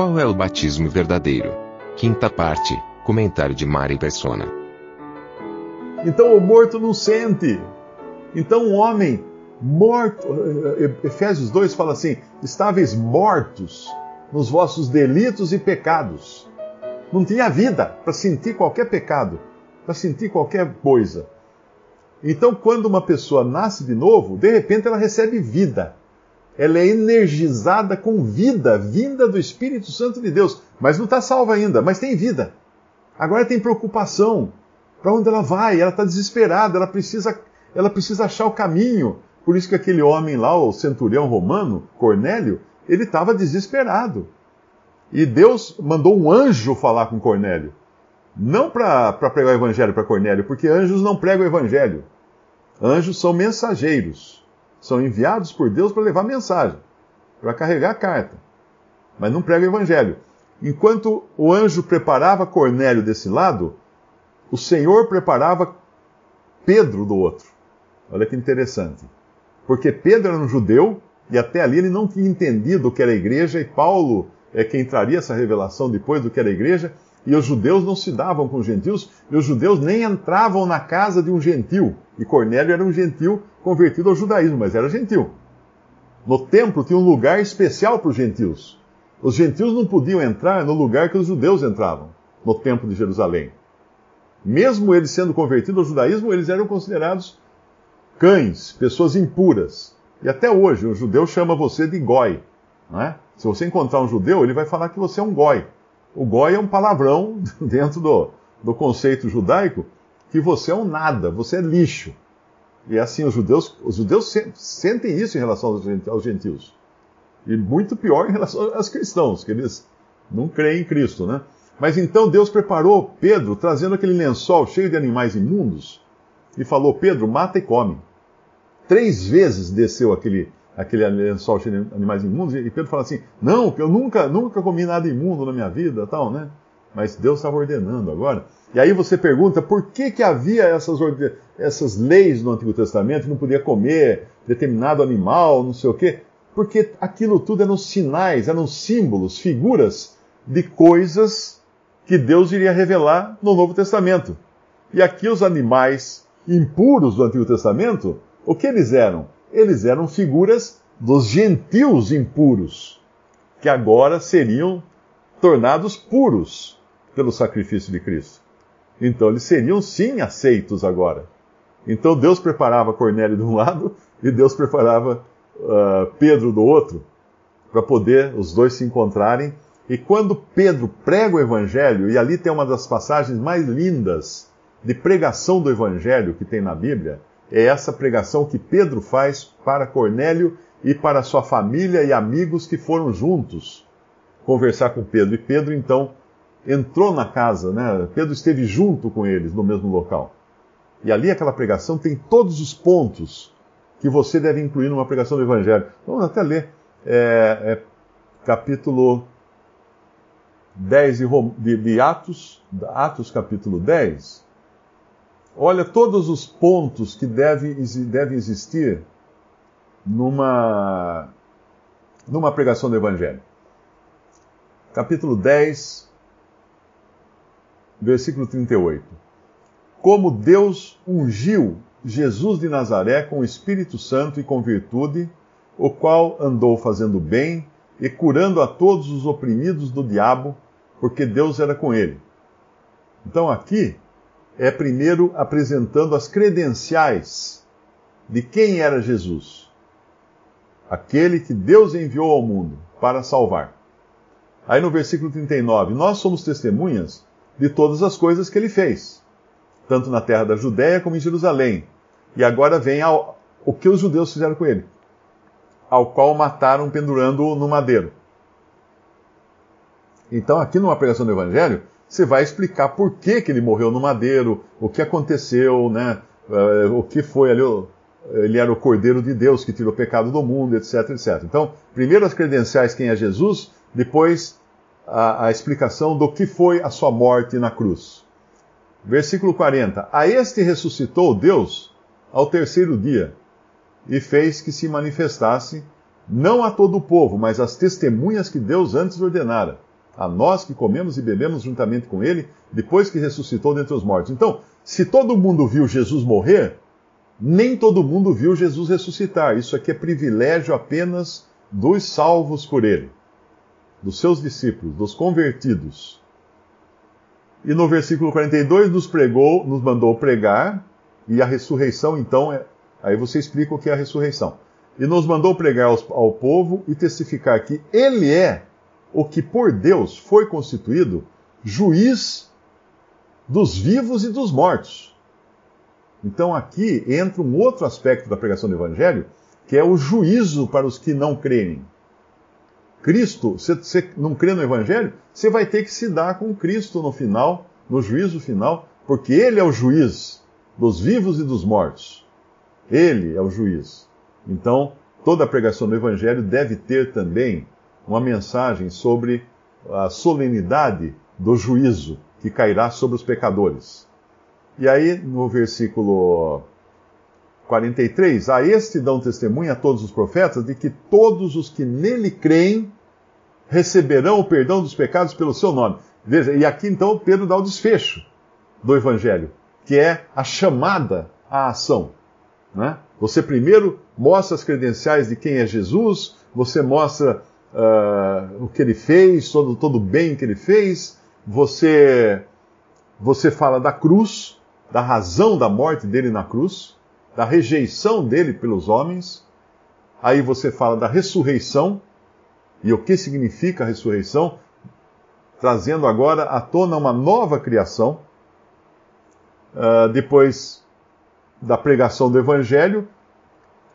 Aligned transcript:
Qual 0.00 0.18
é 0.18 0.24
o 0.24 0.32
batismo 0.32 0.88
verdadeiro? 0.88 1.52
Quinta 1.94 2.30
parte, 2.30 2.74
comentário 3.04 3.54
de 3.54 3.66
Mari 3.66 3.98
Persona. 3.98 4.46
Então 6.06 6.34
o 6.34 6.40
morto 6.40 6.80
não 6.80 6.94
sente. 6.94 7.60
Então 8.34 8.64
um 8.64 8.76
homem 8.76 9.22
morto, 9.60 10.26
Efésios 11.04 11.50
2 11.50 11.74
fala 11.74 11.92
assim: 11.92 12.16
estáveis 12.42 12.94
mortos 12.94 13.94
nos 14.32 14.48
vossos 14.48 14.88
delitos 14.88 15.52
e 15.52 15.58
pecados. 15.58 16.50
Não 17.12 17.22
tinha 17.22 17.50
vida 17.50 17.84
para 18.02 18.14
sentir 18.14 18.56
qualquer 18.56 18.88
pecado, 18.88 19.38
para 19.84 19.92
sentir 19.92 20.30
qualquer 20.30 20.76
coisa. 20.82 21.26
Então, 22.24 22.54
quando 22.54 22.86
uma 22.86 23.04
pessoa 23.04 23.44
nasce 23.44 23.84
de 23.84 23.94
novo, 23.94 24.38
de 24.38 24.50
repente 24.50 24.86
ela 24.86 24.96
recebe 24.96 25.38
vida. 25.40 25.94
Ela 26.58 26.78
é 26.78 26.88
energizada 26.88 27.96
com 27.96 28.22
vida, 28.22 28.76
vinda 28.78 29.28
do 29.28 29.38
Espírito 29.38 29.90
Santo 29.90 30.20
de 30.20 30.30
Deus. 30.30 30.62
Mas 30.78 30.98
não 30.98 31.04
está 31.04 31.20
salva 31.20 31.54
ainda, 31.54 31.80
mas 31.80 31.98
tem 31.98 32.16
vida. 32.16 32.52
Agora 33.18 33.44
tem 33.44 33.60
preocupação. 33.60 34.52
Para 35.02 35.14
onde 35.14 35.28
ela 35.28 35.42
vai? 35.42 35.80
Ela 35.80 35.90
está 35.90 36.04
desesperada, 36.04 36.76
ela 36.76 36.86
precisa, 36.86 37.38
ela 37.74 37.88
precisa 37.88 38.24
achar 38.24 38.46
o 38.46 38.52
caminho. 38.52 39.18
Por 39.44 39.56
isso 39.56 39.68
que 39.68 39.74
aquele 39.74 40.02
homem 40.02 40.36
lá, 40.36 40.54
o 40.56 40.72
centurião 40.72 41.26
romano, 41.26 41.88
Cornélio, 41.98 42.60
ele 42.88 43.04
estava 43.04 43.34
desesperado. 43.34 44.28
E 45.12 45.26
Deus 45.26 45.76
mandou 45.78 46.18
um 46.18 46.30
anjo 46.30 46.74
falar 46.74 47.06
com 47.06 47.18
Cornélio. 47.18 47.72
Não 48.36 48.70
para 48.70 49.12
pregar 49.12 49.52
o 49.52 49.56
evangelho 49.56 49.92
para 49.92 50.04
Cornélio, 50.04 50.44
porque 50.44 50.68
anjos 50.68 51.02
não 51.02 51.16
pregam 51.16 51.44
o 51.44 51.48
evangelho. 51.48 52.04
Anjos 52.80 53.20
são 53.20 53.32
mensageiros. 53.32 54.39
São 54.80 55.00
enviados 55.00 55.52
por 55.52 55.68
Deus 55.70 55.92
para 55.92 56.02
levar 56.02 56.22
mensagem, 56.22 56.78
para 57.40 57.54
carregar 57.54 57.90
a 57.90 57.94
carta. 57.94 58.36
Mas 59.18 59.32
não 59.32 59.42
pregam 59.42 59.70
o 59.70 59.76
evangelho. 59.76 60.16
Enquanto 60.62 61.24
o 61.36 61.52
anjo 61.52 61.82
preparava 61.82 62.46
Cornélio 62.46 63.02
desse 63.02 63.28
lado, 63.28 63.74
o 64.50 64.56
Senhor 64.56 65.08
preparava 65.08 65.74
Pedro 66.64 67.04
do 67.04 67.16
outro. 67.16 67.46
Olha 68.10 68.26
que 68.26 68.36
interessante. 68.36 69.04
Porque 69.66 69.92
Pedro 69.92 70.32
era 70.32 70.42
um 70.42 70.48
judeu 70.48 71.00
e 71.30 71.38
até 71.38 71.62
ali 71.62 71.78
ele 71.78 71.90
não 71.90 72.08
tinha 72.08 72.28
entendido 72.28 72.88
o 72.88 72.92
que 72.92 73.02
era 73.02 73.12
a 73.12 73.14
igreja 73.14 73.60
e 73.60 73.64
Paulo 73.64 74.28
é 74.52 74.64
quem 74.64 74.84
traria 74.84 75.18
essa 75.18 75.34
revelação 75.34 75.88
depois 75.88 76.22
do 76.22 76.30
que 76.30 76.40
era 76.40 76.48
a 76.48 76.52
igreja, 76.52 76.92
e 77.26 77.34
os 77.34 77.44
judeus 77.44 77.84
não 77.84 77.94
se 77.94 78.10
davam 78.10 78.48
com 78.48 78.58
os 78.58 78.66
gentios, 78.66 79.10
e 79.30 79.36
os 79.36 79.44
judeus 79.44 79.78
nem 79.80 80.02
entravam 80.02 80.66
na 80.66 80.80
casa 80.80 81.22
de 81.22 81.30
um 81.30 81.40
gentil. 81.40 81.94
E 82.20 82.24
Cornélio 82.26 82.74
era 82.74 82.84
um 82.84 82.92
gentil 82.92 83.42
convertido 83.64 84.10
ao 84.10 84.14
judaísmo, 84.14 84.58
mas 84.58 84.74
era 84.74 84.90
gentil. 84.90 85.30
No 86.26 86.38
templo 86.38 86.84
tinha 86.84 86.98
um 86.98 87.04
lugar 87.04 87.40
especial 87.40 87.98
para 87.98 88.10
os 88.10 88.16
gentios. 88.16 88.78
Os 89.22 89.34
gentios 89.34 89.72
não 89.72 89.86
podiam 89.86 90.20
entrar 90.20 90.62
no 90.66 90.74
lugar 90.74 91.08
que 91.08 91.16
os 91.16 91.26
judeus 91.26 91.62
entravam, 91.62 92.10
no 92.44 92.54
templo 92.54 92.86
de 92.86 92.94
Jerusalém. 92.94 93.50
Mesmo 94.44 94.94
eles 94.94 95.10
sendo 95.10 95.32
convertidos 95.32 95.78
ao 95.78 95.84
judaísmo, 95.86 96.30
eles 96.30 96.50
eram 96.50 96.66
considerados 96.66 97.38
cães, 98.18 98.72
pessoas 98.72 99.16
impuras. 99.16 99.96
E 100.22 100.28
até 100.28 100.50
hoje, 100.50 100.86
o 100.86 100.94
judeu 100.94 101.26
chama 101.26 101.56
você 101.56 101.86
de 101.86 101.98
goi. 101.98 102.42
Não 102.90 103.00
é? 103.00 103.16
Se 103.34 103.46
você 103.46 103.64
encontrar 103.64 104.02
um 104.02 104.08
judeu, 104.08 104.44
ele 104.44 104.52
vai 104.52 104.66
falar 104.66 104.90
que 104.90 104.98
você 104.98 105.20
é 105.20 105.22
um 105.22 105.32
goi. 105.32 105.64
O 106.14 106.26
goi 106.26 106.54
é 106.54 106.58
um 106.58 106.66
palavrão 106.66 107.42
dentro 107.58 107.98
do, 107.98 108.30
do 108.62 108.74
conceito 108.74 109.26
judaico 109.26 109.86
que 110.30 110.40
você 110.40 110.70
é 110.70 110.74
um 110.74 110.84
nada, 110.84 111.30
você 111.30 111.56
é 111.56 111.60
lixo. 111.60 112.14
E 112.88 112.98
assim, 112.98 113.24
os 113.24 113.34
judeus, 113.34 113.76
os 113.84 113.96
judeus 113.96 114.34
sentem 114.54 115.16
isso 115.18 115.36
em 115.36 115.40
relação 115.40 115.80
aos 116.08 116.22
gentios. 116.22 116.74
E 117.46 117.56
muito 117.56 117.96
pior 117.96 118.28
em 118.28 118.32
relação 118.32 118.74
aos 118.74 118.88
cristãos, 118.88 119.44
que 119.44 119.50
eles 119.50 119.86
não 120.30 120.48
creem 120.48 120.82
em 120.82 120.84
Cristo, 120.84 121.26
né? 121.26 121.40
Mas 121.78 121.96
então 121.96 122.28
Deus 122.28 122.50
preparou 122.50 123.14
Pedro 123.20 123.56
trazendo 123.56 123.94
aquele 123.94 124.12
lençol 124.12 124.66
cheio 124.66 124.90
de 124.90 124.96
animais 124.96 125.34
imundos 125.34 126.00
e 126.58 126.64
falou: 126.64 126.94
Pedro, 126.94 127.26
mata 127.26 127.58
e 127.58 127.62
come. 127.62 127.98
Três 128.86 129.26
vezes 129.26 129.70
desceu 129.70 130.12
aquele, 130.12 130.52
aquele 130.76 131.08
lençol 131.08 131.58
cheio 131.58 131.84
de 131.84 131.94
animais 131.94 132.22
imundos 132.22 132.54
e 132.54 132.70
Pedro 132.70 132.90
fala 132.90 133.02
assim: 133.02 133.22
Não, 133.40 133.74
eu 133.78 133.88
nunca, 133.88 134.28
nunca 134.28 134.60
comi 134.60 134.84
nada 134.84 135.08
imundo 135.08 135.46
na 135.46 135.52
minha 135.52 135.68
vida, 135.70 136.06
tal, 136.06 136.30
né? 136.30 136.50
Mas 136.94 137.16
Deus 137.16 137.38
estava 137.38 137.56
ordenando 137.56 138.10
agora. 138.10 138.46
E 138.74 138.80
aí 138.80 138.92
você 138.92 139.16
pergunta 139.16 139.60
por 139.60 139.86
que, 139.86 140.10
que 140.10 140.22
havia 140.22 140.64
essas, 140.64 140.98
essas 141.58 141.96
leis 141.96 142.42
no 142.42 142.52
Antigo 142.52 142.72
Testamento, 142.72 143.28
não 143.28 143.36
podia 143.36 143.60
comer 143.60 144.28
determinado 144.46 145.02
animal, 145.02 145.62
não 145.62 145.72
sei 145.72 145.90
o 145.90 145.94
quê. 145.94 146.20
Porque 146.54 146.92
aquilo 147.00 147.38
tudo 147.38 147.62
eram 147.62 147.76
sinais, 147.76 148.48
eram 148.48 148.66
símbolos, 148.66 149.38
figuras 149.38 150.16
de 150.46 150.62
coisas 150.62 151.60
que 152.06 152.18
Deus 152.18 152.50
iria 152.50 152.72
revelar 152.72 153.38
no 153.42 153.54
Novo 153.54 153.74
Testamento. 153.74 154.36
E 154.92 155.00
aqui 155.00 155.28
os 155.28 155.42
animais 155.42 156.26
impuros 156.46 157.14
do 157.14 157.22
Antigo 157.22 157.44
Testamento, 157.44 158.18
o 158.44 158.54
que 158.54 158.66
eles 158.66 158.92
eram? 158.92 159.28
Eles 159.52 159.84
eram 159.84 160.08
figuras 160.08 160.80
dos 160.98 161.26
gentios 161.26 162.10
impuros, 162.10 163.00
que 163.60 163.68
agora 163.68 164.18
seriam 164.18 164.82
tornados 165.40 165.96
puros 165.96 166.79
pelo 167.20 167.30
sacrifício 167.30 167.92
de 167.92 168.00
Cristo. 168.00 168.40
Então 168.98 169.28
eles 169.28 169.42
seriam 169.42 169.82
sim 169.82 170.22
aceitos 170.22 170.82
agora. 170.82 171.26
Então 171.86 172.16
Deus 172.16 172.40
preparava 172.40 172.94
Cornélio 172.94 173.36
de 173.36 173.42
um 173.42 173.56
lado 173.56 173.94
e 174.22 174.30
Deus 174.30 174.54
preparava 174.54 175.22
uh, 175.56 176.06
Pedro 176.18 176.50
do 176.50 176.62
outro, 176.62 177.04
para 177.70 177.82
poder 177.82 178.34
os 178.34 178.54
dois 178.54 178.72
se 178.72 178.84
encontrarem 178.84 179.52
e 179.86 179.98
quando 179.98 180.34
Pedro 180.34 180.88
prega 181.04 181.36
o 181.36 181.40
Evangelho, 181.40 182.08
e 182.08 182.16
ali 182.16 182.38
tem 182.38 182.50
uma 182.50 182.64
das 182.64 182.86
passagens 182.86 183.38
mais 183.38 183.68
lindas 183.68 184.48
de 184.82 184.94
pregação 184.94 185.60
do 185.60 185.70
Evangelho 185.70 186.32
que 186.32 186.44
tem 186.46 186.62
na 186.62 186.74
Bíblia, 186.74 187.20
é 187.52 187.64
essa 187.64 187.92
pregação 187.92 188.46
que 188.46 188.58
Pedro 188.58 189.02
faz 189.02 189.44
para 189.62 189.86
Cornélio 189.86 190.56
e 190.82 190.94
para 190.94 191.22
sua 191.22 191.42
família 191.42 192.02
e 192.02 192.14
amigos 192.14 192.66
que 192.66 192.78
foram 192.78 193.12
juntos 193.12 193.86
conversar 194.46 194.90
com 194.90 195.04
Pedro. 195.04 195.34
E 195.34 195.38
Pedro 195.38 195.74
então 195.74 196.12
entrou 196.66 197.12
na 197.12 197.24
casa, 197.24 197.72
né? 197.72 198.08
Pedro 198.14 198.32
esteve 198.32 198.64
junto 198.64 199.10
com 199.10 199.26
eles 199.26 199.54
no 199.54 199.62
mesmo 199.62 199.88
local. 199.90 200.34
E 201.02 201.10
ali 201.10 201.30
aquela 201.30 201.52
pregação 201.52 201.96
tem 201.96 202.16
todos 202.16 202.60
os 202.60 202.74
pontos 202.74 203.54
que 204.00 204.08
você 204.08 204.38
deve 204.38 204.60
incluir 204.60 204.88
numa 204.88 205.06
pregação 205.06 205.36
do 205.38 205.44
Evangelho. 205.44 205.86
Vamos 206.06 206.24
até 206.24 206.42
ler. 206.42 206.68
É, 207.04 207.58
é, 207.62 207.82
capítulo 208.44 209.26
10 210.74 211.18
de, 211.58 211.76
de 211.76 212.00
Atos, 212.00 212.62
Atos 212.88 213.30
capítulo 213.30 213.78
10, 213.78 214.44
olha 215.56 215.84
todos 215.84 216.28
os 216.28 216.46
pontos 216.46 217.14
que 217.14 217.26
devem 217.26 217.74
deve 218.06 218.34
existir 218.34 219.02
numa, 220.06 221.28
numa 222.26 222.52
pregação 222.52 222.88
do 222.88 222.96
Evangelho. 222.96 223.40
Capítulo 224.92 225.36
10, 225.36 226.09
versículo 228.00 228.46
38. 228.46 229.04
Como 230.00 230.30
Deus 230.30 230.98
ungiu 231.06 231.76
Jesus 232.04 232.60
de 232.60 232.68
Nazaré 232.68 233.22
com 233.22 233.40
o 233.40 233.44
Espírito 233.44 233.98
Santo 233.98 234.40
e 234.40 234.42
com 234.42 234.62
virtude, 234.62 235.28
o 235.76 235.90
qual 235.90 236.36
andou 236.40 236.76
fazendo 236.76 237.20
bem 237.20 237.66
e 238.00 238.08
curando 238.08 238.62
a 238.62 238.66
todos 238.66 239.10
os 239.10 239.26
oprimidos 239.26 239.90
do 239.90 240.02
diabo, 240.02 240.56
porque 240.98 241.26
Deus 241.26 241.60
era 241.60 241.74
com 241.74 241.92
ele. 241.92 242.18
Então 243.26 243.50
aqui 243.50 243.96
é 244.58 244.70
primeiro 244.70 245.32
apresentando 245.36 246.14
as 246.14 246.26
credenciais 246.26 247.66
de 248.28 248.42
quem 248.42 248.80
era 248.80 249.02
Jesus. 249.02 249.70
Aquele 250.88 251.40
que 251.40 251.52
Deus 251.52 251.94
enviou 251.94 252.30
ao 252.30 252.42
mundo 252.42 252.78
para 253.00 253.22
salvar. 253.22 253.76
Aí 254.66 254.80
no 254.80 254.90
versículo 254.90 255.30
39, 255.30 255.94
nós 255.94 256.18
somos 256.18 256.42
testemunhas 256.42 257.24
de 257.60 257.68
todas 257.68 258.02
as 258.02 258.16
coisas 258.16 258.50
que 258.50 258.58
ele 258.58 258.68
fez, 258.68 259.22
tanto 259.88 260.10
na 260.10 260.20
terra 260.20 260.42
da 260.42 260.56
Judéia 260.56 260.98
como 261.00 261.14
em 261.14 261.20
Jerusalém. 261.20 261.84
E 262.36 262.42
agora 262.42 262.80
vem 262.80 263.00
ao, 263.00 263.38
o 263.64 263.72
que 263.72 263.88
os 263.88 264.00
judeus 264.00 264.32
fizeram 264.32 264.56
com 264.56 264.66
ele 264.66 264.84
ao 265.90 266.12
qual 266.12 266.34
mataram 266.34 266.88
pendurando-o 266.88 267.56
no 267.56 267.68
madeiro. 267.68 268.12
Então, 270.30 270.60
aqui 270.60 270.78
numa 270.78 270.94
pregação 270.94 271.26
do 271.26 271.32
Evangelho, 271.32 271.82
você 272.08 272.24
vai 272.24 272.44
explicar 272.44 272.90
por 272.90 273.14
que, 273.14 273.42
que 273.42 273.50
ele 273.50 273.60
morreu 273.60 273.90
no 273.90 274.00
madeiro, 274.00 274.64
o 274.80 274.88
que 274.88 275.02
aconteceu, 275.02 275.90
né? 275.90 276.18
Uh, 276.48 276.96
o 276.96 277.02
que 277.02 277.22
foi 277.22 277.50
ali. 277.50 277.62
Ele 278.32 278.58
era 278.58 278.70
o 278.70 278.76
Cordeiro 278.76 279.22
de 279.22 279.32
Deus 279.32 279.64
que 279.64 279.72
tirou 279.72 279.92
o 279.92 279.96
pecado 279.96 280.30
do 280.30 280.42
mundo, 280.42 280.76
etc, 280.76 281.10
etc. 281.10 281.42
Então, 281.42 281.72
primeiro 281.94 282.24
as 282.24 282.34
credenciais, 282.34 282.94
quem 282.94 283.08
é 283.08 283.16
Jesus, 283.16 283.72
depois 283.94 284.60
a, 285.10 285.46
a 285.46 285.50
explicação 285.50 286.16
do 286.16 286.30
que 286.30 286.46
foi 286.46 286.82
a 286.82 286.90
sua 286.90 287.10
morte 287.10 287.58
na 287.58 287.70
cruz. 287.70 288.24
Versículo 289.04 289.52
40. 289.52 290.08
A 290.12 290.28
este 290.28 290.62
ressuscitou 290.62 291.34
Deus 291.34 291.94
ao 292.32 292.46
terceiro 292.46 292.96
dia 292.96 293.34
e 294.08 294.20
fez 294.20 294.60
que 294.60 294.72
se 294.72 294.88
manifestasse 294.88 295.82
não 296.28 296.62
a 296.62 296.70
todo 296.70 296.96
o 296.96 297.00
povo, 297.00 297.36
mas 297.36 297.58
às 297.58 297.76
testemunhas 297.76 298.48
que 298.48 298.58
Deus 298.58 298.94
antes 298.94 299.20
ordenara, 299.20 299.80
a 300.16 300.28
nós 300.28 300.64
que 300.64 300.74
comemos 300.74 301.18
e 301.18 301.22
bebemos 301.22 301.62
juntamente 301.62 302.06
com 302.06 302.22
ele, 302.22 302.48
depois 302.70 303.10
que 303.10 303.18
ressuscitou 303.18 303.74
dentre 303.74 303.94
os 303.94 304.04
mortos. 304.04 304.30
Então, 304.30 304.60
se 304.84 305.04
todo 305.04 305.36
mundo 305.36 305.66
viu 305.66 305.88
Jesus 305.88 306.22
morrer, 306.22 306.76
nem 307.40 307.76
todo 307.76 308.04
mundo 308.04 308.32
viu 308.32 308.54
Jesus 308.54 308.88
ressuscitar. 308.88 309.56
Isso 309.56 309.74
aqui 309.74 309.90
é 309.90 309.94
privilégio 309.94 310.74
apenas 310.74 311.46
dos 311.72 312.04
salvos 312.04 312.66
por 312.66 312.84
ele, 312.84 313.10
dos 314.02 314.18
seus 314.18 314.40
discípulos, 314.42 314.94
dos 314.96 315.14
convertidos. 315.14 316.20
E 317.64 317.74
no 317.74 317.86
versículo 317.88 318.32
42 318.32 318.90
nos 318.90 319.06
pregou, 319.06 319.66
nos 319.66 319.82
mandou 319.82 320.14
pregar, 320.16 320.84
e 321.28 321.40
a 321.40 321.46
ressurreição, 321.46 322.18
então, 322.18 322.52
é, 322.52 322.64
aí 323.02 323.16
você 323.16 323.38
explica 323.38 323.74
o 323.74 323.78
que 323.78 323.90
é 323.90 323.92
a 323.92 323.96
ressurreição. 323.96 324.58
E 324.98 325.06
nos 325.06 325.26
mandou 325.26 325.54
pregar 325.54 325.86
aos, 325.86 326.04
ao 326.10 326.32
povo 326.32 326.82
e 326.88 326.94
testificar 326.94 327.64
que 327.64 327.80
ele 327.92 328.32
é 328.32 328.64
o 329.12 329.24
que 329.24 329.42
por 329.42 329.72
Deus 329.72 330.16
foi 330.16 330.46
constituído 330.46 331.24
juiz 331.62 332.50
dos 333.46 333.76
vivos 333.76 334.24
e 334.24 334.30
dos 334.30 334.50
mortos. 334.50 335.16
Então 336.24 336.54
aqui 336.54 337.04
entra 337.08 337.42
um 337.42 337.56
outro 337.56 337.86
aspecto 337.86 338.28
da 338.28 338.36
pregação 338.36 338.68
do 338.68 338.74
Evangelho, 338.74 339.26
que 339.66 339.76
é 339.76 339.84
o 339.84 339.96
juízo 339.96 340.66
para 340.68 340.86
os 340.86 340.98
que 340.98 341.14
não 341.14 341.34
creem. 341.36 341.84
Cristo, 343.02 343.58
se 343.58 343.74
você 343.74 344.10
não 344.16 344.34
crê 344.34 344.52
no 344.54 344.62
Evangelho, 344.62 345.12
você 345.32 345.48
vai 345.48 345.64
ter 345.64 345.84
que 345.84 345.92
se 345.92 346.08
dar 346.08 346.38
com 346.38 346.54
Cristo 346.54 347.02
no 347.02 347.12
final, 347.12 347.66
no 347.88 348.02
juízo 348.02 348.38
final, 348.38 348.88
porque 349.06 349.32
Ele 349.32 349.58
é 349.58 349.64
o 349.64 349.72
juiz 349.72 350.42
dos 350.76 351.00
vivos 351.00 351.40
e 351.40 351.44
dos 351.44 351.64
mortos. 351.64 352.26
Ele 352.90 353.36
é 353.36 353.40
o 353.40 353.50
juiz. 353.50 354.08
Então, 354.46 354.92
toda 355.24 355.44
a 355.44 355.46
pregação 355.46 355.88
do 355.88 355.94
Evangelho 355.94 356.42
deve 356.42 356.76
ter 356.76 357.12
também 357.12 357.66
uma 358.06 358.20
mensagem 358.20 358.90
sobre 358.90 359.44
a 359.88 360.10
solenidade 360.10 361.14
do 361.38 361.56
juízo 361.56 362.18
que 362.40 362.50
cairá 362.50 362.90
sobre 362.90 363.16
os 363.16 363.22
pecadores. 363.22 364.06
E 364.78 364.88
aí, 364.88 365.18
no 365.18 365.48
versículo 365.48 366.62
43, 367.70 368.48
a 368.48 368.66
este 368.66 368.98
dão 368.98 369.20
testemunha 369.20 369.74
a 369.74 369.76
todos 369.76 370.02
os 370.02 370.10
profetas 370.10 370.64
de 370.64 370.74
que 370.74 370.90
todos 370.90 371.54
os 371.54 371.68
que 371.68 371.84
nele 371.84 372.28
creem 372.28 372.92
receberão 373.68 374.40
o 374.40 374.44
perdão 374.44 374.82
dos 374.82 374.92
pecados 374.92 375.32
pelo 375.34 375.54
seu 375.54 375.70
nome. 375.70 375.98
Veja, 376.24 376.52
e 376.52 376.64
aqui 376.64 376.88
então 376.88 377.16
Pedro 377.16 377.46
dá 377.46 377.56
o 377.56 377.62
desfecho 377.62 378.26
do 378.82 378.96
evangelho, 378.96 379.52
que 379.84 379.96
é 379.96 380.24
a 380.34 380.42
chamada 380.42 381.30
à 381.48 381.68
ação. 381.68 382.10
Né? 382.74 382.98
Você 383.20 383.40
primeiro 383.40 384.00
mostra 384.18 384.56
as 384.56 384.64
credenciais 384.64 385.28
de 385.28 385.36
quem 385.36 385.58
é 385.58 385.66
Jesus, 385.66 386.38
você 386.52 386.82
mostra 386.82 387.40
uh, 387.72 388.64
o 388.64 388.66
que 388.66 388.82
ele 388.82 388.94
fez, 388.94 389.48
todo, 389.52 389.76
todo 389.76 389.94
o 389.98 390.00
bem 390.00 390.34
que 390.34 390.44
ele 390.44 390.56
fez, 390.56 391.20
você, 391.46 392.42
você 393.20 393.48
fala 393.48 393.78
da 393.78 393.92
cruz, 393.92 394.60
da 394.90 395.00
razão 395.00 395.56
da 395.56 395.68
morte 395.68 396.04
dele 396.04 396.30
na 396.30 396.42
cruz, 396.42 396.98
da 397.36 397.44
rejeição 397.44 398.26
dele 398.26 398.52
pelos 398.52 398.88
homens. 398.88 399.46
Aí 400.22 400.42
você 400.42 400.70
fala 400.70 400.96
da 400.96 401.06
ressurreição 401.06 402.00
e 402.82 402.92
o 402.92 403.02
que 403.02 403.16
significa 403.16 403.84
a 403.84 403.86
ressurreição, 403.86 404.58
trazendo 405.60 406.06
agora 406.06 406.44
à 406.44 406.60
tona 406.60 406.96
uma 406.96 407.12
nova 407.12 407.58
criação. 407.58 408.20
Uh, 409.74 410.08
depois 410.08 410.84
da 411.62 411.76
pregação 411.78 412.30
do 412.30 412.38
Evangelho, 412.38 413.06